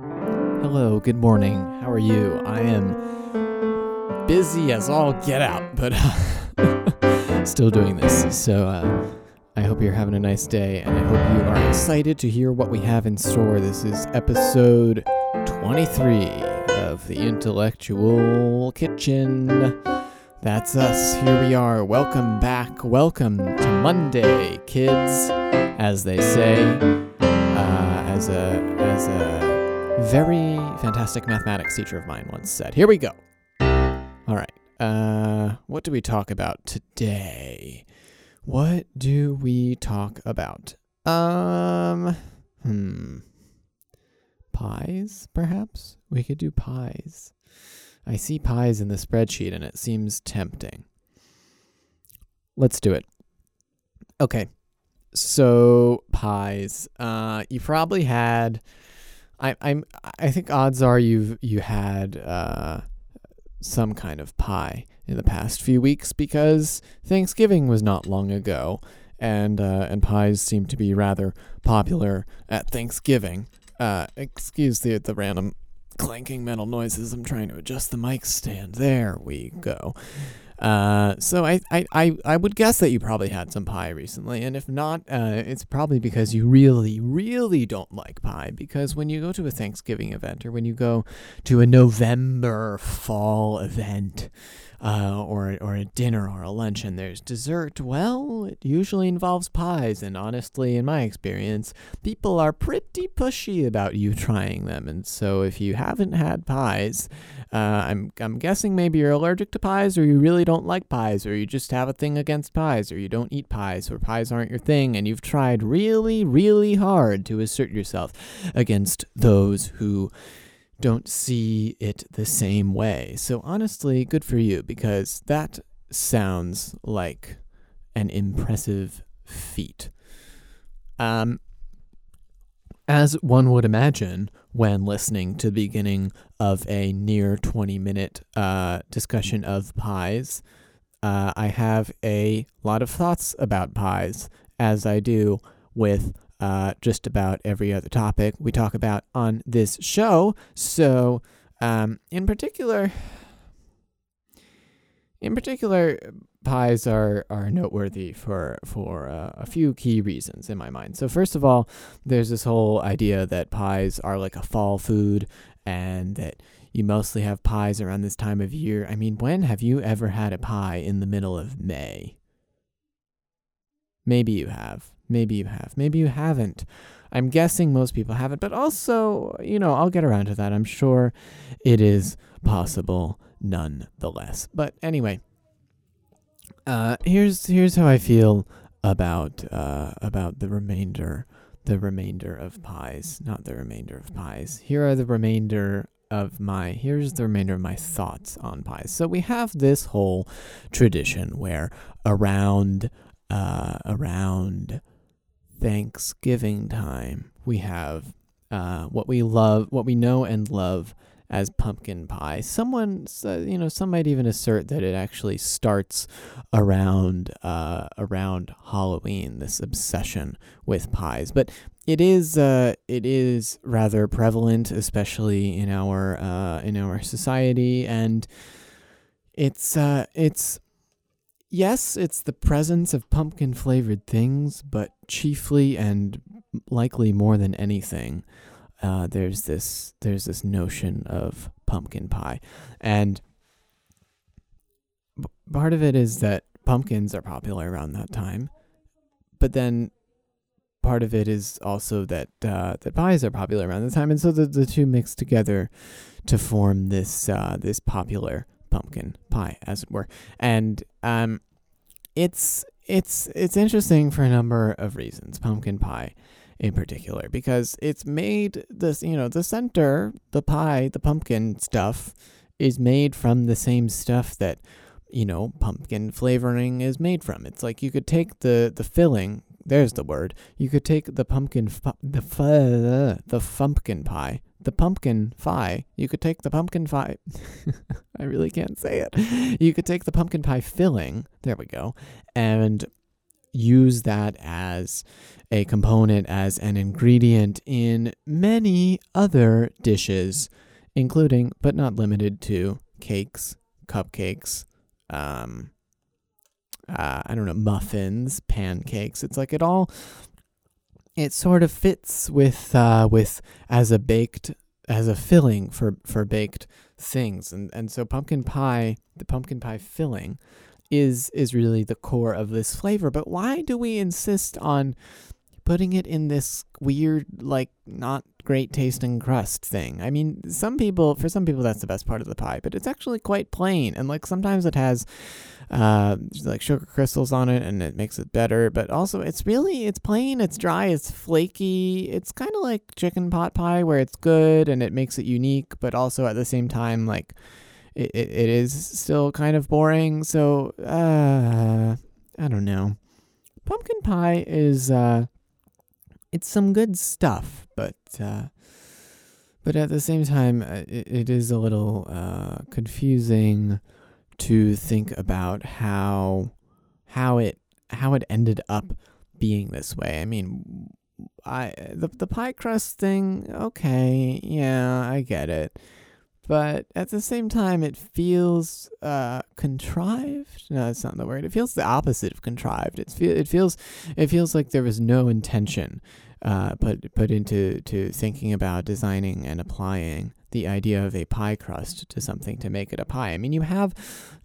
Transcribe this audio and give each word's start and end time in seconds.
Hello, 0.00 0.98
good 0.98 1.18
morning. 1.18 1.60
How 1.80 1.88
are 1.88 2.00
you? 2.00 2.42
I 2.44 2.58
am 2.62 4.26
busy 4.26 4.72
as 4.72 4.90
all 4.90 5.12
get 5.12 5.40
out, 5.40 5.76
but 5.76 5.92
still 7.46 7.70
doing 7.70 7.94
this. 7.94 8.36
So 8.36 8.66
uh, 8.66 9.06
I 9.54 9.60
hope 9.60 9.80
you're 9.80 9.92
having 9.92 10.14
a 10.14 10.18
nice 10.18 10.48
day, 10.48 10.80
and 10.80 10.98
I 10.98 11.02
hope 11.04 11.38
you 11.38 11.48
are 11.48 11.68
excited 11.68 12.18
to 12.18 12.28
hear 12.28 12.50
what 12.50 12.70
we 12.70 12.80
have 12.80 13.06
in 13.06 13.16
store. 13.16 13.60
This 13.60 13.84
is 13.84 14.06
episode 14.06 15.04
23 15.46 16.26
of 16.70 17.06
the 17.06 17.18
Intellectual 17.18 18.72
Kitchen. 18.72 19.80
That's 20.42 20.74
us. 20.74 21.14
Here 21.22 21.40
we 21.46 21.54
are. 21.54 21.84
Welcome 21.84 22.40
back. 22.40 22.82
Welcome 22.82 23.38
to 23.38 23.80
Monday, 23.80 24.58
kids, 24.66 25.30
as 25.78 26.02
they 26.02 26.20
say. 26.20 26.64
Uh, 27.20 28.04
as 28.08 28.28
a 28.28 28.60
as 28.80 29.06
a 29.06 29.53
very 30.00 30.56
fantastic 30.78 31.26
mathematics 31.26 31.76
teacher 31.76 31.96
of 31.96 32.06
mine 32.06 32.28
once 32.32 32.50
said. 32.50 32.74
Here 32.74 32.86
we 32.86 32.98
go. 32.98 33.12
All 33.60 34.34
right. 34.34 34.52
Uh, 34.80 35.56
what 35.66 35.84
do 35.84 35.90
we 35.90 36.00
talk 36.00 36.30
about 36.30 36.66
today? 36.66 37.84
What 38.44 38.86
do 38.96 39.34
we 39.34 39.76
talk 39.76 40.20
about? 40.24 40.76
Um, 41.06 42.16
hmm. 42.62 43.18
Pies, 44.52 45.28
perhaps? 45.32 45.96
We 46.10 46.22
could 46.24 46.38
do 46.38 46.50
pies. 46.50 47.32
I 48.06 48.16
see 48.16 48.38
pies 48.38 48.80
in 48.80 48.88
the 48.88 48.96
spreadsheet 48.96 49.54
and 49.54 49.64
it 49.64 49.78
seems 49.78 50.20
tempting. 50.20 50.84
Let's 52.56 52.80
do 52.80 52.92
it. 52.92 53.04
Okay. 54.20 54.48
So, 55.14 56.02
pies. 56.12 56.88
Uh, 56.98 57.44
you 57.48 57.60
probably 57.60 58.04
had 58.04 58.60
I, 59.38 59.56
I'm 59.60 59.84
I 60.18 60.30
think 60.30 60.50
odds 60.50 60.82
are 60.82 60.98
you've 60.98 61.38
you 61.42 61.60
had 61.60 62.16
uh, 62.16 62.82
some 63.60 63.94
kind 63.94 64.20
of 64.20 64.36
pie 64.36 64.86
in 65.06 65.16
the 65.16 65.22
past 65.22 65.62
few 65.62 65.80
weeks 65.80 66.12
because 66.12 66.80
Thanksgiving 67.04 67.68
was 67.68 67.82
not 67.82 68.06
long 68.06 68.30
ago, 68.30 68.80
and 69.18 69.60
uh, 69.60 69.86
and 69.90 70.02
pies 70.02 70.40
seem 70.40 70.66
to 70.66 70.76
be 70.76 70.94
rather 70.94 71.34
popular 71.62 72.26
at 72.48 72.70
Thanksgiving. 72.70 73.48
Uh, 73.78 74.06
excuse 74.16 74.80
the 74.80 74.98
the 74.98 75.14
random 75.14 75.54
clanking 75.98 76.44
metal 76.44 76.66
noises. 76.66 77.12
I'm 77.12 77.24
trying 77.24 77.48
to 77.48 77.56
adjust 77.56 77.90
the 77.90 77.96
mic 77.96 78.24
stand. 78.24 78.74
There 78.74 79.16
we 79.20 79.50
go. 79.60 79.94
Uh, 80.58 81.16
so 81.18 81.44
I, 81.44 81.60
I, 81.70 81.84
I, 81.92 82.16
I 82.24 82.36
would 82.36 82.54
guess 82.54 82.78
that 82.78 82.90
you 82.90 83.00
probably 83.00 83.28
had 83.28 83.52
some 83.52 83.64
pie 83.64 83.88
recently, 83.88 84.42
and 84.42 84.56
if 84.56 84.68
not, 84.68 85.02
uh, 85.10 85.42
it's 85.44 85.64
probably 85.64 85.98
because 85.98 86.34
you 86.34 86.48
really, 86.48 87.00
really 87.00 87.66
don't 87.66 87.92
like 87.92 88.22
pie. 88.22 88.50
Because 88.54 88.94
when 88.94 89.08
you 89.08 89.20
go 89.20 89.32
to 89.32 89.46
a 89.46 89.50
Thanksgiving 89.50 90.12
event 90.12 90.46
or 90.46 90.52
when 90.52 90.64
you 90.64 90.74
go 90.74 91.04
to 91.44 91.60
a 91.60 91.66
November 91.66 92.78
fall 92.78 93.58
event, 93.58 94.28
uh, 94.84 95.24
or 95.24 95.56
or 95.62 95.74
a 95.74 95.86
dinner 95.86 96.28
or 96.28 96.42
a 96.42 96.50
lunch 96.50 96.84
and 96.84 96.98
there's 96.98 97.22
dessert, 97.22 97.80
well, 97.80 98.44
it 98.44 98.58
usually 98.62 99.08
involves 99.08 99.48
pies. 99.48 100.02
And 100.02 100.14
honestly, 100.14 100.76
in 100.76 100.84
my 100.84 101.02
experience, 101.02 101.72
people 102.02 102.38
are 102.38 102.52
pretty 102.52 103.08
pushy 103.08 103.66
about 103.66 103.94
you 103.94 104.14
trying 104.14 104.66
them. 104.66 104.86
And 104.86 105.06
so 105.06 105.40
if 105.40 105.58
you 105.58 105.74
haven't 105.74 106.12
had 106.12 106.44
pies, 106.44 107.08
uh, 107.50 107.56
I'm 107.88 108.12
I'm 108.20 108.38
guessing 108.38 108.76
maybe 108.76 108.98
you're 108.98 109.10
allergic 109.10 109.50
to 109.52 109.58
pies, 109.58 109.96
or 109.96 110.04
you 110.04 110.18
really 110.18 110.44
don't 110.44 110.66
like 110.66 110.90
pies, 110.90 111.24
or 111.24 111.34
you 111.34 111.46
just 111.46 111.70
have 111.70 111.88
a 111.88 111.94
thing 111.94 112.18
against 112.18 112.52
pies, 112.52 112.92
or 112.92 112.98
you 112.98 113.08
don't 113.08 113.32
eat 113.32 113.48
pies, 113.48 113.90
or 113.90 113.98
pies 113.98 114.30
aren't 114.30 114.50
your 114.50 114.58
thing, 114.58 114.96
and 114.96 115.08
you've 115.08 115.22
tried 115.22 115.62
really, 115.62 116.24
really 116.24 116.74
hard 116.74 117.24
to 117.26 117.40
assert 117.40 117.70
yourself 117.70 118.12
against 118.54 119.06
those 119.16 119.68
who 119.78 120.10
don't 120.80 121.08
see 121.08 121.76
it 121.80 122.04
the 122.10 122.26
same 122.26 122.74
way. 122.74 123.14
So 123.16 123.40
honestly, 123.44 124.04
good 124.04 124.24
for 124.24 124.38
you 124.38 124.62
because 124.62 125.22
that 125.26 125.58
sounds 125.90 126.74
like 126.82 127.36
an 127.94 128.10
impressive 128.10 129.04
feat. 129.24 129.90
Um, 130.98 131.40
as 132.86 133.14
one 133.22 133.50
would 133.50 133.64
imagine 133.64 134.30
when 134.52 134.84
listening 134.84 135.36
to 135.36 135.46
the 135.46 135.66
beginning 135.66 136.12
of 136.38 136.68
a 136.68 136.92
near 136.92 137.36
20 137.36 137.78
minute 137.78 138.22
uh, 138.36 138.80
discussion 138.90 139.44
of 139.44 139.74
pies, 139.74 140.42
uh, 141.02 141.32
I 141.36 141.48
have 141.48 141.90
a 142.04 142.46
lot 142.62 142.82
of 142.82 142.90
thoughts 142.90 143.34
about 143.38 143.74
pies, 143.74 144.28
as 144.58 144.86
I 144.86 145.00
do 145.00 145.38
with 145.74 146.14
uh, 146.44 146.74
just 146.82 147.06
about 147.06 147.40
every 147.42 147.72
other 147.72 147.88
topic 147.88 148.34
we 148.38 148.52
talk 148.52 148.74
about 148.74 149.04
on 149.14 149.42
this 149.46 149.78
show. 149.80 150.36
So, 150.54 151.22
um, 151.62 152.00
in 152.10 152.26
particular, 152.26 152.92
in 155.22 155.34
particular, 155.34 155.98
pies 156.44 156.86
are, 156.86 157.24
are 157.30 157.50
noteworthy 157.50 158.12
for 158.12 158.58
for 158.62 159.08
uh, 159.08 159.30
a 159.36 159.46
few 159.46 159.72
key 159.72 160.02
reasons 160.02 160.50
in 160.50 160.58
my 160.58 160.68
mind. 160.68 160.98
So 160.98 161.08
first 161.08 161.34
of 161.34 161.46
all, 161.46 161.66
there's 162.04 162.28
this 162.28 162.44
whole 162.44 162.82
idea 162.82 163.24
that 163.24 163.50
pies 163.50 163.98
are 164.00 164.18
like 164.18 164.36
a 164.36 164.42
fall 164.42 164.76
food, 164.76 165.26
and 165.64 166.16
that 166.16 166.42
you 166.74 166.84
mostly 166.84 167.22
have 167.22 167.42
pies 167.42 167.80
around 167.80 168.02
this 168.02 168.16
time 168.16 168.42
of 168.42 168.52
year. 168.52 168.86
I 168.90 168.96
mean, 168.96 169.16
when 169.16 169.44
have 169.44 169.62
you 169.62 169.80
ever 169.80 170.08
had 170.08 170.34
a 170.34 170.38
pie 170.38 170.76
in 170.76 171.00
the 171.00 171.06
middle 171.06 171.38
of 171.38 171.58
May? 171.58 172.18
Maybe 174.04 174.32
you 174.32 174.48
have. 174.48 174.93
Maybe 175.08 175.36
you 175.36 175.44
have. 175.46 175.72
Maybe 175.76 175.98
you 175.98 176.08
haven't. 176.08 176.64
I'm 177.12 177.30
guessing 177.30 177.72
most 177.72 177.94
people 177.94 178.14
haven't, 178.14 178.40
but 178.40 178.52
also, 178.52 179.36
you 179.40 179.58
know, 179.58 179.74
I'll 179.74 179.90
get 179.90 180.04
around 180.04 180.26
to 180.26 180.34
that. 180.34 180.52
I'm 180.52 180.64
sure 180.64 181.12
it 181.64 181.80
is 181.80 182.16
possible 182.42 183.20
nonetheless. 183.40 184.48
But 184.52 184.74
anyway, 184.82 185.20
uh, 186.66 186.96
here's 187.04 187.46
here's 187.46 187.76
how 187.76 187.86
I 187.86 187.98
feel 187.98 188.48
about 188.82 189.44
uh, 189.52 189.92
about 190.02 190.40
the 190.40 190.48
remainder 190.48 191.26
the 191.64 191.78
remainder 191.78 192.34
of 192.34 192.62
pies, 192.62 193.20
not 193.24 193.44
the 193.44 193.54
remainder 193.54 193.96
of 193.96 194.14
pies. 194.14 194.60
Here 194.64 194.86
are 194.86 194.94
the 194.94 195.06
remainder 195.06 195.88
of 196.10 196.38
my 196.38 196.72
here's 196.72 197.14
the 197.14 197.22
remainder 197.22 197.54
of 197.54 197.60
my 197.60 197.74
thoughts 197.74 198.36
on 198.38 198.62
pies. 198.62 198.90
So 198.90 199.06
we 199.06 199.20
have 199.20 199.56
this 199.56 199.86
whole 199.86 200.28
tradition 200.72 201.38
where 201.38 201.70
around 202.04 202.90
uh, 203.30 203.78
around 203.86 204.80
Thanksgiving 205.64 206.68
time, 206.68 207.30
we 207.46 207.56
have 207.56 208.12
uh, 208.50 208.84
what 208.84 209.08
we 209.08 209.22
love, 209.22 209.68
what 209.70 209.86
we 209.86 209.94
know 209.94 210.24
and 210.24 210.50
love 210.50 210.94
as 211.30 211.48
pumpkin 211.48 212.06
pie. 212.06 212.42
Someone, 212.42 213.06
you 213.24 213.56
know, 213.56 213.70
some 213.70 213.88
might 213.88 214.06
even 214.06 214.26
assert 214.26 214.68
that 214.68 214.82
it 214.82 214.94
actually 214.94 215.38
starts 215.38 216.06
around 216.52 217.32
uh, 217.42 217.88
around 217.96 218.54
Halloween. 218.66 219.38
This 219.38 219.58
obsession 219.58 220.36
with 220.66 220.92
pies, 220.92 221.32
but 221.32 221.50
it 221.86 221.98
is 221.98 222.36
uh, 222.36 222.74
it 222.86 223.06
is 223.06 223.58
rather 223.62 224.06
prevalent, 224.06 224.70
especially 224.70 225.58
in 225.58 225.70
our 225.70 226.20
uh, 226.20 226.60
in 226.60 226.76
our 226.76 227.00
society, 227.00 227.86
and 227.86 228.26
it's 229.32 229.78
uh, 229.78 230.04
it's 230.14 230.60
yes, 231.54 231.96
it's 231.96 232.22
the 232.22 232.32
presence 232.32 232.92
of 232.92 233.08
pumpkin 233.10 233.54
flavored 233.54 234.06
things, 234.06 234.60
but 234.62 234.90
chiefly 235.06 235.78
and 235.78 236.20
likely 236.68 237.12
more 237.12 237.38
than 237.38 237.54
anything, 237.54 238.24
uh, 238.82 239.06
there's 239.06 239.42
this 239.42 239.94
there's 240.00 240.24
this 240.24 240.42
notion 240.42 241.04
of 241.06 241.50
pumpkin 241.64 242.08
pie, 242.08 242.40
and 242.80 243.20
b- 245.18 245.26
part 245.52 245.72
of 245.72 245.82
it 245.82 245.94
is 245.94 246.20
that 246.20 246.44
pumpkins 246.66 247.14
are 247.14 247.22
popular 247.22 247.70
around 247.70 247.92
that 247.92 248.12
time, 248.12 248.50
but 249.38 249.52
then 249.52 249.90
part 250.82 251.02
of 251.02 251.14
it 251.14 251.28
is 251.28 251.58
also 251.62 252.04
that 252.04 252.28
uh, 252.44 252.74
that 252.80 252.94
pies 252.94 253.24
are 253.24 253.30
popular 253.30 253.68
around 253.68 253.86
the 253.86 253.94
time, 253.94 254.10
and 254.10 254.20
so 254.20 254.32
the, 254.32 254.46
the 254.46 254.66
two 254.66 254.86
mix 254.86 255.14
together 255.14 255.70
to 256.26 256.36
form 256.36 256.88
this 256.88 257.28
uh, 257.28 257.56
this 257.58 257.78
popular 257.78 258.46
pumpkin 258.74 259.14
pie, 259.30 259.56
as 259.62 259.84
it 259.84 259.90
were. 259.90 260.08
And 260.40 260.82
um, 261.04 261.40
it's 262.16 262.64
it's 262.86 263.28
it's 263.36 263.56
interesting 263.56 264.10
for 264.10 264.24
a 264.24 264.28
number 264.28 264.72
of 264.72 264.96
reasons. 264.96 265.38
Pumpkin 265.38 265.78
pie, 265.78 266.14
in 266.58 266.72
particular, 266.72 267.28
because 267.30 267.76
it's 267.80 268.04
made 268.04 268.64
this 268.68 269.02
you 269.02 269.16
know 269.16 269.28
the 269.28 269.44
center, 269.44 270.12
the 270.32 270.42
pie, 270.42 270.90
the 270.92 270.98
pumpkin 270.98 271.58
stuff 271.60 272.14
is 272.58 272.78
made 272.78 273.14
from 273.14 273.46
the 273.46 273.56
same 273.56 273.88
stuff 273.88 274.36
that 274.38 274.58
you 275.08 275.24
know 275.24 275.52
pumpkin 275.60 276.10
flavoring 276.10 276.80
is 276.80 276.98
made 276.98 277.22
from. 277.22 277.46
It's 277.46 277.62
like 277.62 277.80
you 277.80 277.92
could 277.92 278.08
take 278.08 278.40
the 278.40 278.72
the 278.74 278.84
filling. 278.84 279.42
There's 279.66 279.94
the 279.94 280.04
word. 280.04 280.34
You 280.58 280.68
could 280.68 280.84
take 280.84 281.14
the 281.14 281.24
pumpkin 281.24 281.68
fu- 281.68 282.00
the 282.02 282.20
fu- 282.20 283.22
the 283.26 283.40
pumpkin 283.40 284.02
pie 284.04 284.42
the 284.64 284.72
pumpkin 284.72 285.32
pie. 285.38 285.84
You 285.96 286.08
could 286.08 286.20
take 286.20 286.42
the 286.42 286.50
pumpkin 286.50 286.86
pie. 286.86 287.18
I 288.18 288.24
really 288.24 288.50
can't 288.50 288.78
say 288.78 289.06
it. 289.06 289.60
You 289.60 289.72
could 289.74 289.86
take 289.86 290.04
the 290.04 290.12
pumpkin 290.12 290.42
pie 290.42 290.60
filling. 290.60 291.26
There 291.42 291.56
we 291.56 291.66
go. 291.66 291.94
And 292.34 292.84
use 293.52 294.02
that 294.02 294.36
as 294.40 295.04
a 295.50 295.64
component, 295.64 296.26
as 296.28 296.58
an 296.58 296.76
ingredient 296.76 297.60
in 297.64 298.12
many 298.26 298.98
other 299.14 299.70
dishes, 299.80 300.50
including 300.96 301.52
but 301.62 301.74
not 301.74 301.94
limited 301.94 302.40
to 302.42 302.78
cakes, 303.00 303.56
cupcakes, 303.86 304.64
um, 305.10 305.70
uh, 306.88 307.22
I 307.24 307.34
don't 307.34 307.46
know, 307.46 307.54
muffins, 307.54 308.40
pancakes. 308.40 309.22
It's 309.22 309.36
like 309.36 309.52
it 309.52 309.62
all, 309.62 309.90
it 311.16 311.32
sort 311.32 311.62
of 311.62 311.70
fits 311.70 312.28
with 312.28 312.74
uh, 312.74 313.08
with 313.10 313.40
as 313.68 313.90
a 313.90 313.98
baked 313.98 314.52
as 314.88 315.08
a 315.08 315.14
filling 315.14 315.70
for 315.70 315.96
for 316.06 316.24
baked 316.24 316.66
things, 316.98 317.52
and 317.52 317.70
and 317.72 317.90
so 317.90 318.04
pumpkin 318.04 318.44
pie, 318.44 318.96
the 319.16 319.24
pumpkin 319.24 319.60
pie 319.60 319.78
filling, 319.78 320.38
is 320.90 321.30
is 321.30 321.54
really 321.54 321.84
the 321.84 321.94
core 321.94 322.32
of 322.32 322.50
this 322.50 322.74
flavor. 322.74 323.10
But 323.10 323.28
why 323.28 323.62
do 323.62 323.78
we 323.78 323.98
insist 323.98 324.58
on 324.58 324.94
putting 325.64 325.92
it 325.92 326.06
in 326.06 326.28
this 326.28 326.64
weird, 326.80 327.26
like 327.40 327.70
not 327.86 328.24
great 328.44 328.72
tasting 328.72 329.18
crust 329.18 329.64
thing. 329.64 330.00
I 330.02 330.10
mean, 330.10 330.42
some 330.50 330.76
people, 330.76 331.14
for 331.14 331.28
some 331.28 331.46
people, 331.46 331.62
that's 331.62 331.80
the 331.80 331.86
best 331.86 332.06
part 332.06 332.20
of 332.20 332.28
the 332.28 332.34
pie, 332.34 332.60
but 332.62 332.74
it's 332.74 332.86
actually 332.86 333.18
quite 333.18 333.50
plain. 333.50 333.94
And 333.94 334.06
like 334.06 334.26
sometimes 334.26 334.66
it 334.66 334.74
has 334.74 335.06
uh, 335.70 336.16
like 336.44 336.60
sugar 336.60 336.84
crystals 336.86 337.32
on 337.32 337.48
it 337.48 337.62
and 337.62 337.82
it 337.82 337.96
makes 337.96 338.18
it 338.18 338.32
better. 338.32 338.70
But 338.70 338.90
also, 338.90 339.22
it's 339.22 339.46
really, 339.46 339.86
it's 339.86 339.98
plain, 339.98 340.40
it's 340.40 340.58
dry, 340.58 340.86
it's 340.86 341.10
flaky. 341.10 342.10
It's 342.10 342.32
kind 342.32 342.54
of 342.54 342.62
like 342.62 342.94
chicken 342.96 343.30
pot 343.30 343.54
pie 343.54 343.82
where 343.82 343.98
it's 343.98 344.16
good 344.16 344.68
and 344.68 344.82
it 344.82 344.92
makes 344.92 345.18
it 345.18 345.24
unique, 345.24 345.78
but 345.80 345.94
also 345.94 346.26
at 346.26 346.34
the 346.34 346.44
same 346.44 346.68
time, 346.68 347.06
like 347.06 347.32
it, 347.94 348.10
it, 348.12 348.30
it 348.30 348.48
is 348.50 348.98
still 348.98 349.32
kind 349.32 349.56
of 349.56 349.68
boring. 349.68 350.24
So, 350.24 350.74
uh, 350.84 351.96
I 352.38 352.48
don't 352.48 352.64
know. 352.64 352.98
Pumpkin 353.64 354.02
pie 354.02 354.44
is, 354.46 354.90
uh, 354.90 355.24
it's 356.34 356.48
some 356.48 356.72
good 356.72 356.98
stuff, 356.98 357.68
but 357.76 357.94
uh, 358.18 358.48
but 359.62 359.76
at 359.76 359.88
the 359.88 360.00
same 360.00 360.24
time, 360.24 360.62
uh, 360.62 360.82
it, 360.88 361.06
it 361.06 361.30
is 361.30 361.52
a 361.52 361.58
little 361.58 362.08
uh, 362.10 362.58
confusing 362.70 363.78
to 364.38 364.74
think 364.74 365.16
about 365.16 365.64
how 365.64 366.50
how 367.06 367.38
it 367.38 367.60
how 367.90 368.14
it 368.14 368.24
ended 368.28 368.60
up 368.68 368.96
being 369.38 369.68
this 369.68 369.96
way. 369.96 370.20
I 370.20 370.24
mean, 370.24 370.90
I 371.44 371.72
the 371.92 372.08
the 372.08 372.26
pie 372.26 372.52
crust 372.52 372.98
thing, 372.98 373.46
okay, 373.54 374.40
yeah, 374.42 375.08
I 375.08 375.20
get 375.20 375.48
it. 375.48 375.78
But 376.46 376.86
at 376.94 377.08
the 377.08 377.20
same 377.20 377.48
time, 377.48 377.82
it 377.82 377.96
feels 377.96 378.90
uh, 379.00 379.42
contrived. 379.56 380.64
No, 380.70 380.86
that's 380.86 381.02
not 381.02 381.16
the 381.16 381.26
word. 381.26 381.44
It 381.44 381.52
feels 381.52 381.74
the 381.74 381.84
opposite 381.84 382.32
of 382.32 382.42
contrived. 382.42 382.98
It 382.98 383.10
fe- 383.10 383.26
it 383.26 383.48
feels 383.48 383.76
it 384.16 384.28
feels 384.28 384.54
like 384.54 384.70
there 384.70 384.82
was 384.82 385.00
no 385.00 385.28
intention 385.28 386.02
uh, 386.44 386.74
put 386.76 387.14
put 387.14 387.30
into 387.30 387.80
to 387.82 388.10
thinking 388.10 388.52
about 388.52 388.84
designing 388.84 389.46
and 389.46 389.60
applying 389.60 390.32
the 390.54 390.68
idea 390.68 391.04
of 391.04 391.16
a 391.16 391.24
pie 391.24 391.56
crust 391.56 392.08
to 392.08 392.20
something 392.20 392.56
to 392.58 392.70
make 392.70 392.92
it 392.92 393.00
a 393.00 393.04
pie. 393.04 393.32
I 393.32 393.38
mean, 393.38 393.52
you 393.52 393.62
have, 393.62 393.92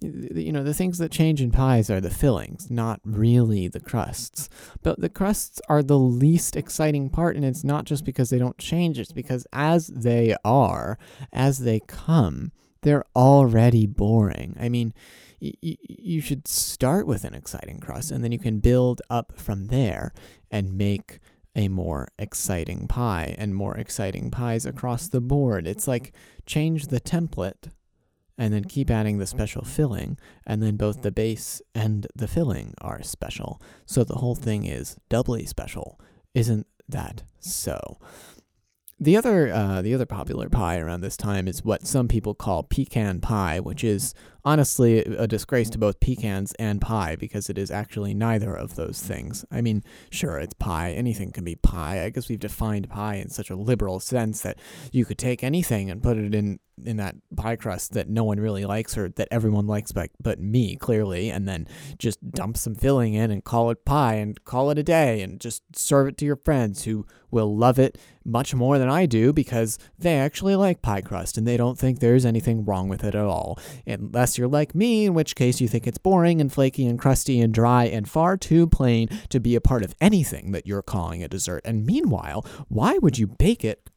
you 0.01 0.51
know, 0.51 0.63
the 0.63 0.74
things 0.74 0.98
that 0.98 1.12
change 1.12 1.40
in 1.40 1.51
pies 1.51 1.90
are 1.92 2.01
the 2.01 2.10
fillings, 2.10 2.72
not 2.72 3.00
really 3.06 3.68
the 3.68 3.80
crusts. 3.80 4.50
But 4.81 5.00
the 5.00 5.10
crusts 5.10 5.62
are 5.69 5.84
the 5.84 6.00
least 6.00 6.56
exciting 6.56 7.12
part, 7.12 7.36
and 7.36 7.46
it's 7.46 7.63
not 7.63 7.86
just 7.86 8.06
because 8.06 8.31
they 8.31 8.40
don't 8.40 8.57
change, 8.57 8.98
it's 8.98 9.12
because 9.12 9.45
as 9.54 9.86
they 9.88 10.36
are, 10.44 10.98
as 11.31 11.60
they 11.60 11.80
come, 11.81 12.54
they're 12.81 13.06
already 13.16 13.86
boring. 13.86 14.57
I 14.60 14.68
mean, 14.68 14.95
you 15.40 16.22
should 16.22 16.48
start 16.48 17.06
with 17.06 17.24
an 17.24 17.36
exciting 17.36 17.80
crust, 17.80 18.10
and 18.10 18.24
then 18.24 18.31
you 18.31 18.40
can 18.40 18.60
build 18.60 19.04
up 19.12 19.34
from 19.36 19.68
there 19.68 20.12
and 20.50 20.75
make 20.75 21.19
a 21.60 21.68
more 21.68 22.08
exciting 22.18 22.88
pie 22.88 23.36
and 23.38 23.54
more 23.54 23.76
exciting 23.76 24.32
pies 24.32 24.66
across 24.66 25.10
the 25.10 25.20
board. 25.20 25.68
It's 25.68 25.90
like 25.90 26.14
change 26.46 26.88
the 26.88 27.02
template 27.02 27.70
and 28.38 28.54
then 28.54 28.64
keep 28.64 28.90
adding 28.90 29.18
the 29.18 29.28
special 29.28 29.66
filling, 29.66 30.18
and 30.48 30.64
then 30.64 30.78
both 30.78 31.02
the 31.02 31.12
base 31.12 31.62
and 31.76 32.08
the 32.16 32.30
filling 32.30 32.74
are 32.80 33.04
special. 33.04 33.62
So 33.86 34.06
the 34.06 34.20
whole 34.20 34.36
thing 34.36 34.64
is 34.66 34.96
doubly 35.10 35.46
special. 35.46 36.00
Isn't 36.34 36.66
that 36.88 37.24
so? 37.42 38.00
The 38.98 39.18
other, 39.18 39.52
uh, 39.52 39.82
the 39.82 39.94
other 39.94 40.06
popular 40.06 40.48
pie 40.48 40.80
around 40.80 41.02
this 41.02 41.18
time 41.18 41.50
is 41.50 41.66
what 41.66 41.86
some 41.86 42.08
people 42.08 42.34
call 42.34 42.64
pecan 42.64 43.20
pie, 43.20 43.60
which 43.60 43.84
is 43.84 44.14
honestly 44.46 45.00
a 45.00 45.28
disgrace 45.28 45.70
to 45.72 45.78
both 45.78 46.00
pecans 46.00 46.54
and 46.54 46.82
pie 46.82 47.16
because 47.16 47.50
it 47.50 47.58
is 47.58 47.72
actually 47.72 48.14
neither 48.14 48.54
of 48.56 48.76
those 48.76 49.02
things. 49.02 49.46
I 49.52 49.62
mean, 49.62 49.84
sure, 50.10 50.38
it's 50.38 50.54
pie. 50.54 50.92
Anything 50.92 51.32
can 51.32 51.44
be 51.44 51.56
pie. 51.56 52.04
I 52.04 52.10
guess 52.10 52.30
we've 52.30 52.40
defined 52.40 52.90
pie 52.90 53.16
in 53.16 53.30
such 53.30 53.50
a 53.50 53.56
liberal 53.56 54.00
sense 54.00 54.42
that 54.42 54.60
you 54.92 55.06
could 55.06 55.18
take 55.18 55.44
anything 55.44 55.90
and 55.90 56.04
put 56.04 56.18
it 56.18 56.34
in 56.34 56.60
in 56.86 56.98
that 56.98 57.16
pie 57.36 57.56
crust 57.56 57.94
that 57.94 58.10
no 58.10 58.24
one 58.24 58.40
really 58.40 58.66
likes 58.66 58.98
or 58.98 59.10
that 59.10 59.28
everyone 59.32 59.68
likes 59.68 59.92
but 59.92 60.10
but 60.22 60.40
me 60.40 60.76
clearly 60.76 61.30
and 61.30 61.48
then 61.48 61.68
just 61.98 62.32
dump 62.32 62.58
some 62.58 62.76
filling 62.76 63.14
in 63.14 63.32
and 63.32 63.44
call 63.44 63.70
it 63.70 63.86
pie 63.86 64.16
and 64.16 64.44
call 64.46 64.70
it 64.70 64.78
a 64.78 64.84
day 64.84 65.22
and 65.22 65.40
just 65.40 65.64
serve 65.76 66.08
it 66.08 66.18
to 66.18 66.26
your 66.26 66.36
friends 66.36 66.84
who 66.84 67.06
will 67.32 67.56
love 67.56 67.78
it 67.78 67.98
much 68.26 68.54
more 68.54 68.78
than 68.78 68.90
I 68.90 69.06
do 69.06 69.34
because 69.34 69.78
they 69.98 70.18
actually 70.18 70.56
like 70.56 70.82
pie 70.82 71.02
crust 71.02 71.38
and 71.38 71.48
they 71.48 71.58
don't 71.58 71.78
think 71.78 72.00
there's 72.00 72.26
anything 72.26 72.66
wrong 72.66 72.90
with 72.90 73.04
it 73.04 73.16
at 73.16 73.26
all 73.26 73.60
unless 73.86 74.29
you're 74.38 74.48
like 74.48 74.76
me 74.76 75.06
in 75.06 75.14
which 75.14 75.36
case 75.36 75.62
you 75.62 75.68
think 75.68 75.88
it's 75.88 75.98
boring 75.98 76.40
and 76.42 76.52
flaky 76.52 76.86
and 76.86 77.00
crusty 77.00 77.40
and 77.40 77.54
dry 77.54 77.86
and 77.86 78.10
far 78.10 78.38
too 78.38 78.68
plain 78.68 79.10
to 79.30 79.40
be 79.40 79.56
a 79.56 79.62
part 79.62 79.84
of 79.84 79.96
anything 80.00 80.52
that 80.52 80.68
you're 80.68 80.81
calling 80.81 81.24
a 81.24 81.28
dessert. 81.28 81.62
And 81.66 81.86
meanwhile 81.86 82.46
why 82.68 82.98
would 82.98 83.18
you 83.18 83.28
bake 83.28 83.64
it 83.64 83.90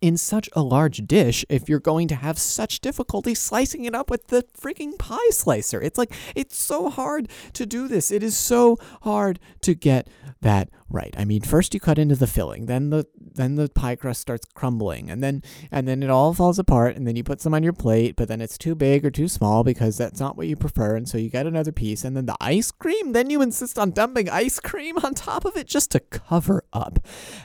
in 0.00 0.16
such 0.16 0.48
a 0.52 0.62
large 0.62 1.06
dish 1.06 1.44
if 1.48 1.68
you're 1.68 1.80
going 1.80 2.08
to 2.08 2.14
have 2.16 2.38
such 2.38 2.80
difficulty 2.80 3.34
slicing 3.34 3.84
it 3.84 3.94
up 3.94 4.10
with 4.10 4.28
the 4.28 4.44
freaking 4.58 4.98
pie 4.98 5.30
slicer. 5.30 5.80
It's 5.80 5.98
like, 5.98 6.12
it's 6.34 6.56
so 6.56 6.90
hard 6.90 7.28
to 7.54 7.66
do 7.66 7.88
this. 7.88 8.10
It 8.10 8.22
is 8.22 8.36
so 8.36 8.78
hard 9.02 9.40
to 9.62 9.74
get 9.74 10.08
that 10.42 10.68
right. 10.88 11.14
I 11.16 11.24
mean, 11.24 11.42
first 11.42 11.74
you 11.74 11.80
cut 11.80 11.98
into 11.98 12.14
the 12.14 12.26
filling, 12.26 12.66
then 12.66 12.90
the 12.90 13.06
then 13.16 13.56
the 13.56 13.68
pie 13.68 13.96
crust 13.96 14.20
starts 14.20 14.46
crumbling, 14.54 15.10
and 15.10 15.22
then 15.22 15.42
and 15.70 15.88
then 15.88 16.02
it 16.02 16.10
all 16.10 16.32
falls 16.34 16.58
apart, 16.58 16.96
and 16.96 17.06
then 17.06 17.16
you 17.16 17.24
put 17.24 17.40
some 17.40 17.54
on 17.54 17.62
your 17.62 17.72
plate, 17.72 18.16
but 18.16 18.28
then 18.28 18.40
it's 18.40 18.58
too 18.58 18.74
big 18.74 19.04
or 19.04 19.10
too 19.10 19.28
small 19.28 19.64
because 19.64 19.96
that's 19.96 20.20
not 20.20 20.36
what 20.36 20.46
you 20.46 20.56
prefer, 20.56 20.96
and 20.96 21.08
so 21.08 21.18
you 21.18 21.30
get 21.30 21.46
another 21.46 21.72
piece, 21.72 22.04
and 22.04 22.16
then 22.16 22.26
the 22.26 22.36
ice 22.40 22.70
cream, 22.70 23.12
then 23.12 23.30
you 23.30 23.42
insist 23.42 23.78
on 23.78 23.90
dumping 23.90 24.28
ice 24.28 24.60
cream 24.60 24.96
on 24.98 25.14
top 25.14 25.44
of 25.44 25.56
it 25.56 25.66
just 25.66 25.90
to 25.90 26.00
cover 26.00 26.62
up 26.72 26.98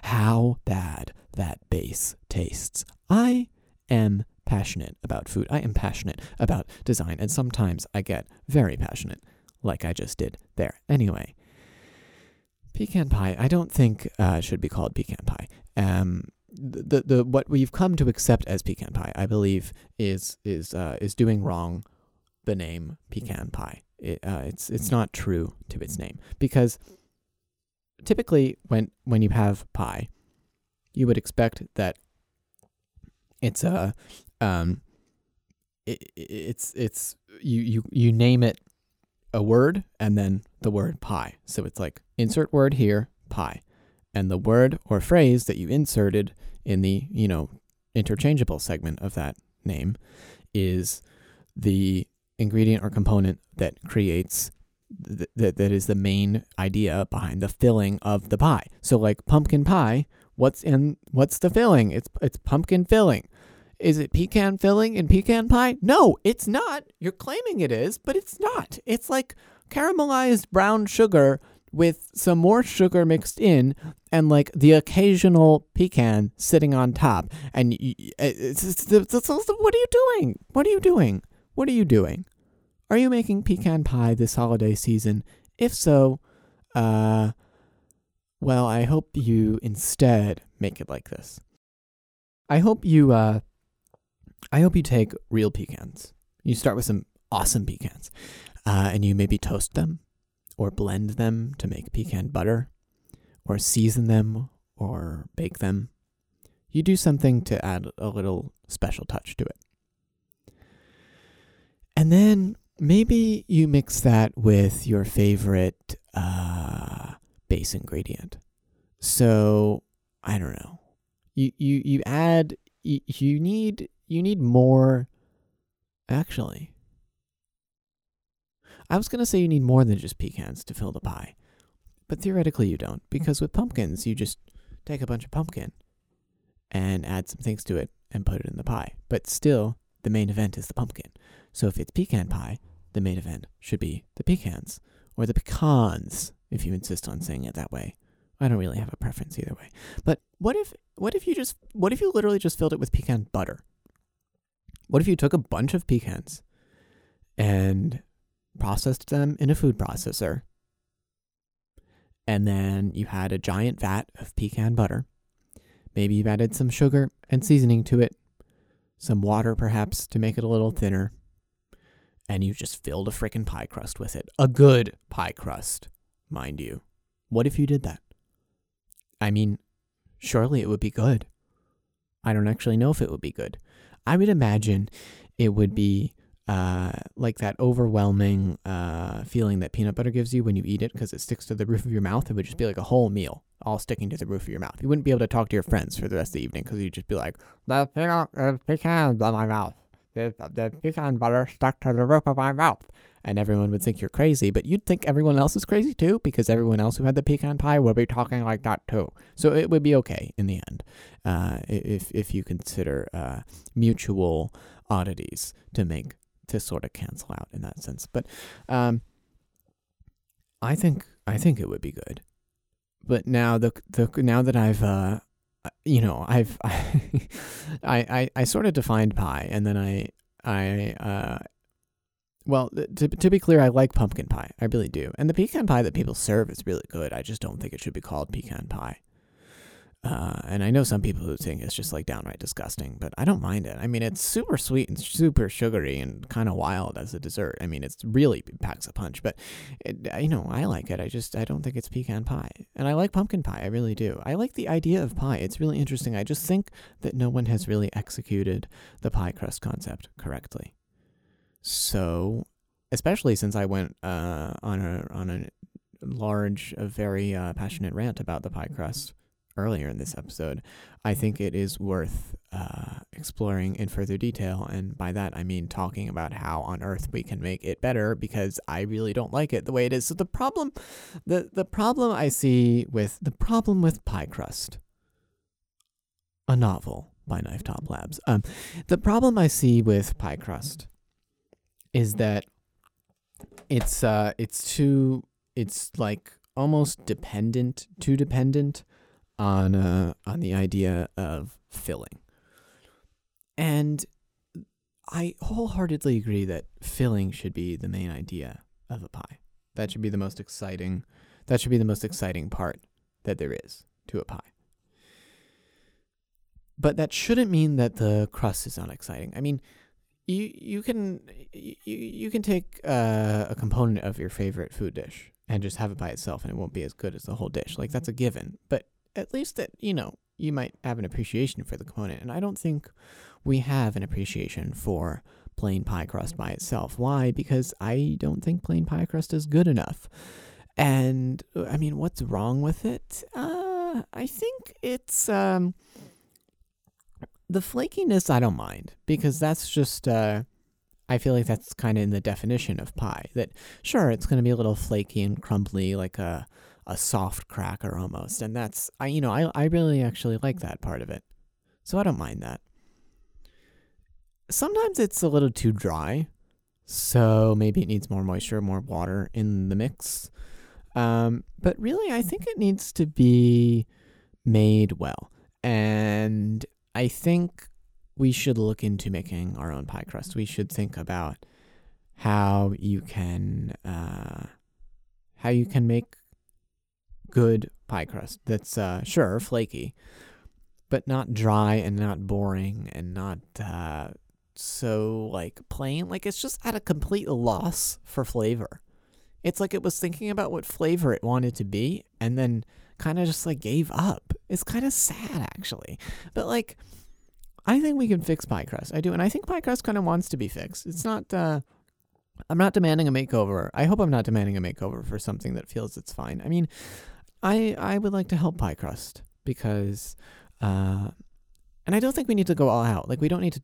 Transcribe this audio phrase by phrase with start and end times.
[0.04, 2.86] how bad that base tastes.
[3.10, 3.48] I
[3.90, 5.48] am passionate about food.
[5.50, 9.22] I am passionate about design, and sometimes I get very passionate,
[9.64, 10.82] like I just did there.
[10.90, 11.36] Anyway,
[12.74, 13.36] pecan pie.
[13.38, 15.48] I don't think uh, should be called pecan pie.
[15.78, 20.74] Um, the, the what we've come to accept as pecan pie, I believe, is is
[20.74, 21.86] uh, is doing wrong
[22.46, 23.84] the name pecan pie.
[24.00, 26.78] It, uh, it's it's not true to its name because
[28.04, 30.10] typically when when you have pie,
[30.94, 31.98] you would expect that
[33.42, 33.94] it's a
[34.40, 34.82] um
[35.86, 38.60] it, it's it's you you you name it
[39.34, 41.36] a word and then the word pie.
[41.46, 43.62] So it's like insert word here, pie.
[44.14, 46.34] And the word or phrase that you inserted
[46.66, 47.50] in the, you know,
[47.96, 49.96] interchangeable segment of that name
[50.54, 51.02] is
[51.56, 52.08] the
[52.38, 54.52] ingredient or component that creates
[55.06, 58.66] th- that that is the main idea behind the filling of the pie.
[58.82, 61.92] So like pumpkin pie What's in what's the filling?
[61.92, 63.28] It's it's pumpkin filling.
[63.80, 65.78] Is it pecan filling in pecan pie?
[65.82, 66.84] No, it's not.
[67.00, 68.78] You're claiming it is, but it's not.
[68.86, 69.36] It's like
[69.70, 71.40] caramelized brown sugar
[71.72, 73.76] with some more sugar mixed in
[74.12, 77.32] and like the occasional pecan sitting on top.
[77.54, 80.40] And it's, what are you doing?
[80.52, 81.24] What are you doing?
[81.56, 82.26] What are you doing?
[82.90, 85.24] Are you making pecan pie this holiday season?
[85.58, 86.20] If so,
[86.76, 87.32] Uh,
[88.42, 91.40] well, I hope you instead make it like this.
[92.50, 93.40] I hope you, uh,
[94.52, 96.14] I hope you take real pecans.
[96.44, 98.12] You start with some awesome pecans,
[98.66, 100.00] uh, and you maybe toast them,
[100.58, 102.70] or blend them to make pecan butter,
[103.46, 105.90] or season them, or bake them.
[106.72, 109.58] You do something to add a little special touch to it.
[111.96, 116.71] And then maybe you mix that with your favorite uh,
[117.52, 118.38] base ingredient.
[119.02, 119.84] So
[120.24, 120.80] I don't know.
[121.36, 125.10] You you you add you, you need you need more.
[126.08, 126.74] Actually,
[128.90, 131.36] I was gonna say you need more than just pecans to fill the pie,
[132.08, 134.40] but theoretically you don't because with pumpkins you just
[134.86, 135.74] take a bunch of pumpkin
[136.72, 138.94] and add some things to it and put it in the pie.
[139.10, 141.12] But still, the main event is the pumpkin.
[141.52, 142.60] So if it's pecan pie,
[142.94, 144.80] the main event should be the pecans
[145.18, 147.96] or the pecans, if you insist on saying it that way.
[148.40, 149.70] I don't really have a preference either way.
[150.04, 152.92] But what if what if you just what if you literally just filled it with
[152.92, 153.60] pecan butter?
[154.88, 156.42] What if you took a bunch of pecans
[157.38, 158.02] and
[158.60, 160.42] processed them in a food processor
[162.28, 165.06] and then you had a giant vat of pecan butter.
[165.96, 168.16] Maybe you've added some sugar and seasoning to it,
[168.98, 171.12] some water perhaps to make it a little thinner,
[172.30, 174.30] and you just filled a freaking pie crust with it.
[174.40, 175.90] A good pie crust,
[176.32, 176.82] mind you.
[177.30, 178.02] What if you did that?
[179.20, 179.60] I mean,
[180.18, 181.26] surely it would be good.
[182.24, 183.58] I don't actually know if it would be good.
[184.06, 184.90] I would imagine
[185.38, 186.14] it would be
[186.48, 190.92] uh, like that overwhelming uh, feeling that peanut butter gives you when you eat it
[190.92, 192.30] because it sticks to the roof of your mouth.
[192.30, 194.60] It would just be like a whole meal all sticking to the roof of your
[194.60, 194.82] mouth.
[194.82, 196.64] You wouldn't be able to talk to your friends for the rest of the evening
[196.64, 199.76] because you'd just be like, the peanut, uh, pecans on my mouth.
[200.14, 202.86] The, the pecan butter stuck to the roof of my mouth.
[203.24, 206.50] And everyone would think you're crazy, but you'd think everyone else is crazy too because
[206.50, 209.12] everyone else who had the pecan pie would be talking like that too.
[209.36, 210.84] So it would be okay in the end
[211.24, 213.42] uh, if, if you consider uh,
[213.76, 214.54] mutual
[214.90, 216.16] oddities to make
[216.48, 218.06] to sort of cancel out in that sense.
[218.06, 218.26] But
[218.68, 219.02] um,
[220.62, 222.22] I think I think it would be good.
[223.04, 225.20] But now the the now that I've uh,
[225.86, 226.70] you know I've I,
[227.84, 230.10] I I sort of defined pie and then I
[230.44, 231.40] I uh
[232.46, 235.68] well to to be clear I like pumpkin pie I really do and the pecan
[235.68, 238.32] pie that people serve is really good I just don't think it should be called
[238.32, 239.00] pecan pie.
[240.04, 243.26] Uh, and I know some people who think it's just like downright disgusting, but I
[243.26, 243.78] don't mind it.
[243.80, 247.58] I mean, it's super sweet and super sugary and kind of wild as a dessert.
[247.62, 249.38] I mean, it's really packs a punch, but
[249.86, 251.00] it, you know, I like it.
[251.00, 253.62] I just I don't think it's pecan pie, and I like pumpkin pie.
[253.62, 254.20] I really do.
[254.26, 255.38] I like the idea of pie.
[255.38, 256.16] It's really interesting.
[256.16, 256.72] I just think
[257.02, 258.68] that no one has really executed
[259.02, 260.74] the pie crust concept correctly.
[261.62, 262.46] So,
[262.92, 265.50] especially since I went uh, on a on a
[266.02, 269.14] large, a very uh, passionate rant about the pie crust
[269.58, 270.62] earlier in this episode,
[271.04, 274.68] I think it is worth uh, exploring in further detail.
[274.72, 278.16] And by that, I mean talking about how on earth we can make it better
[278.16, 280.06] because I really don't like it the way it is.
[280.06, 280.74] So the problem,
[281.26, 284.80] the, the problem I see with the problem with pie crust,
[286.48, 288.20] a novel by Knife Top Labs.
[288.28, 288.44] Um,
[288.88, 290.88] the problem I see with pie crust
[291.94, 292.46] is that
[293.70, 295.24] it's uh it's too
[295.56, 298.84] it's like almost dependent, too dependent
[299.40, 302.20] on uh, on the idea of filling.
[303.58, 304.06] And
[305.10, 309.40] I wholeheartedly agree that filling should be the main idea of a pie.
[309.76, 311.06] That should be the most exciting
[311.48, 312.82] that should be the most exciting part
[313.24, 314.40] that there is to a pie.
[316.78, 319.34] But that shouldn't mean that the crust is not exciting.
[319.36, 319.62] I mean,
[320.32, 321.22] you you can
[321.54, 325.92] you, you can take uh, a component of your favorite food dish and just have
[325.92, 327.78] it by itself and it won't be as good as the whole dish.
[327.78, 328.58] Like that's a given.
[328.70, 332.22] But at least that, you know, you might have an appreciation for the component.
[332.22, 332.90] And I don't think
[333.44, 335.24] we have an appreciation for
[335.58, 336.98] plain pie crust by itself.
[336.98, 337.32] Why?
[337.32, 340.08] Because I don't think plain pie crust is good enough.
[340.78, 343.24] And I mean, what's wrong with it?
[343.36, 345.74] Uh, I think it's um,
[347.52, 348.30] the flakiness.
[348.30, 350.08] I don't mind because that's just.
[350.08, 350.44] Uh,
[351.10, 353.26] I feel like that's kind of in the definition of pie.
[353.36, 356.48] That sure, it's going to be a little flaky and crumbly, like a
[356.88, 358.42] a soft cracker almost.
[358.42, 361.24] And that's I you know, I I really actually like that part of it.
[361.84, 362.62] So I don't mind that.
[364.50, 366.28] Sometimes it's a little too dry.
[366.86, 370.30] So maybe it needs more moisture, more water in the mix.
[370.96, 373.86] Um, but really I think it needs to be
[374.46, 375.32] made well.
[375.64, 377.68] And I think
[378.18, 380.36] we should look into making our own pie crust.
[380.36, 381.38] We should think about
[382.18, 384.46] how you can uh,
[385.38, 386.16] how you can make
[387.32, 389.96] good pie crust that's uh, sure flaky,
[390.90, 394.10] but not dry and not boring and not uh,
[394.56, 396.10] so like plain.
[396.10, 398.82] Like it's just at a complete loss for flavor.
[399.44, 402.64] It's like it was thinking about what flavor it wanted to be and then
[403.02, 404.34] kind of just like gave up.
[404.48, 405.98] It's kind of sad actually.
[406.34, 406.78] But like
[407.66, 408.94] I think we can fix pie crust.
[408.94, 409.12] I do.
[409.12, 410.86] And I think pie crust kind of wants to be fixed.
[410.86, 411.62] It's not uh
[412.50, 413.70] I'm not demanding a makeover.
[413.74, 416.42] I hope I'm not demanding a makeover for something that feels it's fine.
[416.46, 416.68] I mean,
[417.44, 420.16] I I would like to help pie crust because
[420.62, 421.10] uh
[421.88, 423.10] and I don't think we need to go all out.
[423.10, 423.62] Like we don't need to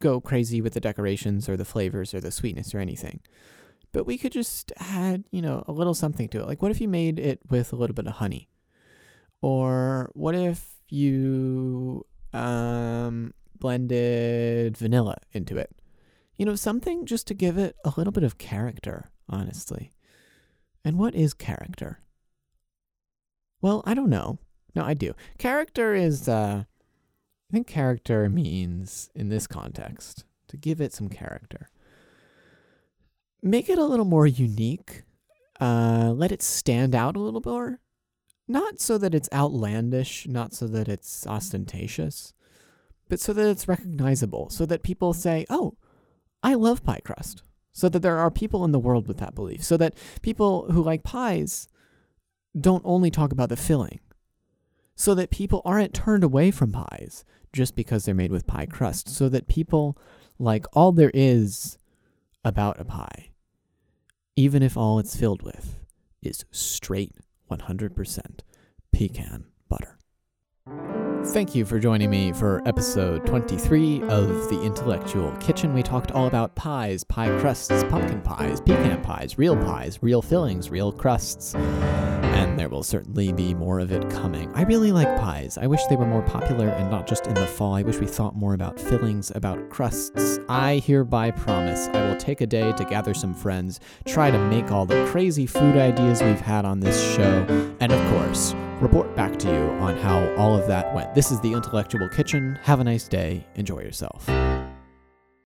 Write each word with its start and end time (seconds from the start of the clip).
go 0.00 0.20
crazy 0.20 0.62
with 0.62 0.72
the 0.72 0.80
decorations 0.80 1.48
or 1.48 1.56
the 1.58 1.66
flavors 1.66 2.14
or 2.14 2.20
the 2.20 2.30
sweetness 2.30 2.74
or 2.74 2.78
anything. 2.78 3.20
But 3.92 4.06
we 4.06 4.16
could 4.16 4.32
just 4.32 4.72
add, 4.78 5.24
you 5.30 5.42
know, 5.42 5.62
a 5.68 5.72
little 5.72 5.92
something 5.92 6.28
to 6.30 6.40
it. 6.40 6.46
Like 6.46 6.62
what 6.62 6.70
if 6.70 6.80
you 6.80 6.88
made 6.88 7.18
it 7.18 7.40
with 7.50 7.74
a 7.74 7.76
little 7.76 7.94
bit 7.94 8.06
of 8.06 8.14
honey? 8.14 8.48
Or 9.42 10.10
what 10.14 10.34
if 10.34 10.80
you 10.88 12.06
um 12.32 13.34
blended 13.58 14.76
vanilla 14.78 15.18
into 15.32 15.58
it? 15.58 15.70
You 16.36 16.46
know, 16.46 16.54
something 16.54 17.04
just 17.04 17.26
to 17.26 17.34
give 17.34 17.58
it 17.58 17.76
a 17.84 17.92
little 17.96 18.12
bit 18.12 18.24
of 18.24 18.38
character, 18.38 19.10
honestly. 19.28 19.92
And 20.84 20.98
what 20.98 21.14
is 21.14 21.34
character? 21.34 22.00
Well, 23.60 23.82
I 23.86 23.94
don't 23.94 24.10
know. 24.10 24.38
No, 24.74 24.82
I 24.82 24.94
do. 24.94 25.14
Character 25.38 25.94
is, 25.94 26.28
uh, 26.28 26.64
I 26.64 27.52
think 27.52 27.66
character 27.66 28.28
means, 28.28 29.10
in 29.14 29.28
this 29.28 29.46
context, 29.46 30.24
to 30.48 30.56
give 30.56 30.80
it 30.80 30.92
some 30.92 31.08
character. 31.08 31.68
Make 33.42 33.68
it 33.68 33.78
a 33.78 33.84
little 33.84 34.06
more 34.06 34.26
unique. 34.26 35.02
Uh, 35.60 36.12
let 36.16 36.32
it 36.32 36.42
stand 36.42 36.94
out 36.94 37.14
a 37.14 37.20
little 37.20 37.42
more. 37.44 37.78
Not 38.48 38.80
so 38.80 38.98
that 38.98 39.14
it's 39.14 39.28
outlandish, 39.32 40.26
not 40.26 40.52
so 40.52 40.66
that 40.66 40.88
it's 40.88 41.26
ostentatious, 41.26 42.34
but 43.08 43.20
so 43.20 43.32
that 43.32 43.48
it's 43.48 43.68
recognizable, 43.68 44.50
so 44.50 44.66
that 44.66 44.82
people 44.82 45.12
say, 45.12 45.46
oh, 45.48 45.76
I 46.42 46.54
love 46.54 46.84
pie 46.84 47.00
crust. 47.04 47.42
So 47.72 47.88
that 47.88 48.00
there 48.00 48.18
are 48.18 48.30
people 48.30 48.64
in 48.64 48.72
the 48.72 48.78
world 48.78 49.08
with 49.08 49.16
that 49.18 49.34
belief. 49.34 49.64
So 49.64 49.76
that 49.78 49.94
people 50.20 50.70
who 50.70 50.82
like 50.82 51.02
pies 51.02 51.68
don't 52.58 52.82
only 52.84 53.10
talk 53.10 53.32
about 53.32 53.48
the 53.48 53.56
filling. 53.56 54.00
So 54.94 55.14
that 55.14 55.30
people 55.30 55.62
aren't 55.64 55.94
turned 55.94 56.22
away 56.22 56.50
from 56.50 56.72
pies 56.72 57.24
just 57.52 57.74
because 57.74 58.04
they're 58.04 58.14
made 58.14 58.30
with 58.30 58.46
pie 58.46 58.66
crust. 58.66 59.08
So 59.08 59.30
that 59.30 59.48
people 59.48 59.96
like 60.38 60.66
all 60.74 60.92
there 60.92 61.10
is 61.14 61.78
about 62.44 62.80
a 62.80 62.84
pie, 62.84 63.30
even 64.36 64.62
if 64.62 64.76
all 64.76 64.98
it's 64.98 65.16
filled 65.16 65.42
with 65.42 65.80
is 66.22 66.44
straight 66.50 67.14
100% 67.58 68.40
pecan 68.92 69.44
butter. 69.68 69.98
Thank 71.26 71.54
you 71.54 71.64
for 71.64 71.78
joining 71.78 72.10
me 72.10 72.32
for 72.32 72.60
episode 72.66 73.24
23 73.26 74.02
of 74.02 74.48
The 74.50 74.60
Intellectual 74.62 75.30
Kitchen. 75.36 75.72
We 75.72 75.82
talked 75.82 76.10
all 76.10 76.26
about 76.26 76.54
pies, 76.56 77.04
pie 77.04 77.38
crusts, 77.38 77.84
pumpkin 77.84 78.20
pies, 78.20 78.60
pecan 78.60 79.00
pies, 79.02 79.38
real 79.38 79.56
pies, 79.56 80.00
real 80.02 80.20
fillings, 80.20 80.68
real 80.68 80.92
crusts, 80.92 81.54
and 81.54 82.58
there 82.58 82.68
will 82.68 82.82
certainly 82.82 83.32
be 83.32 83.54
more 83.54 83.78
of 83.78 83.92
it 83.92 84.10
coming. 84.10 84.52
I 84.54 84.62
really 84.62 84.90
like 84.92 85.16
pies. 85.18 85.56
I 85.56 85.68
wish 85.68 85.80
they 85.86 85.96
were 85.96 86.06
more 86.06 86.22
popular 86.22 86.68
and 86.68 86.90
not 86.90 87.06
just 87.06 87.26
in 87.26 87.34
the 87.34 87.46
fall. 87.46 87.74
I 87.74 87.82
wish 87.82 87.98
we 87.98 88.06
thought 88.06 88.34
more 88.34 88.52
about 88.52 88.78
fillings, 88.78 89.30
about 89.34 89.70
crusts. 89.70 90.38
I 90.48 90.82
hereby 90.84 91.30
promise 91.30 91.86
I 91.88 92.08
will 92.08 92.16
take 92.16 92.40
a 92.40 92.46
day 92.46 92.72
to 92.72 92.84
gather 92.84 93.14
some 93.14 93.32
friends, 93.32 93.80
try 94.06 94.30
to 94.30 94.38
make 94.48 94.70
all 94.70 94.86
the 94.86 95.06
crazy 95.06 95.46
food 95.46 95.76
ideas 95.76 96.20
we've 96.20 96.40
had 96.40 96.64
on 96.64 96.80
this 96.80 97.14
show, 97.14 97.46
and 97.80 97.92
of 97.92 98.10
course, 98.10 98.54
report 98.82 99.14
back 99.14 99.38
to 99.38 99.48
you 99.48 99.62
on 99.80 99.96
how 99.96 100.28
all 100.34 100.58
of 100.58 100.66
that 100.66 100.92
went. 100.92 101.14
This 101.14 101.30
is 101.30 101.40
the 101.40 101.52
Intellectual 101.52 102.08
Kitchen. 102.08 102.58
Have 102.62 102.80
a 102.80 102.84
nice 102.84 103.06
day. 103.08 103.46
Enjoy 103.54 103.80
yourself. 103.80 104.28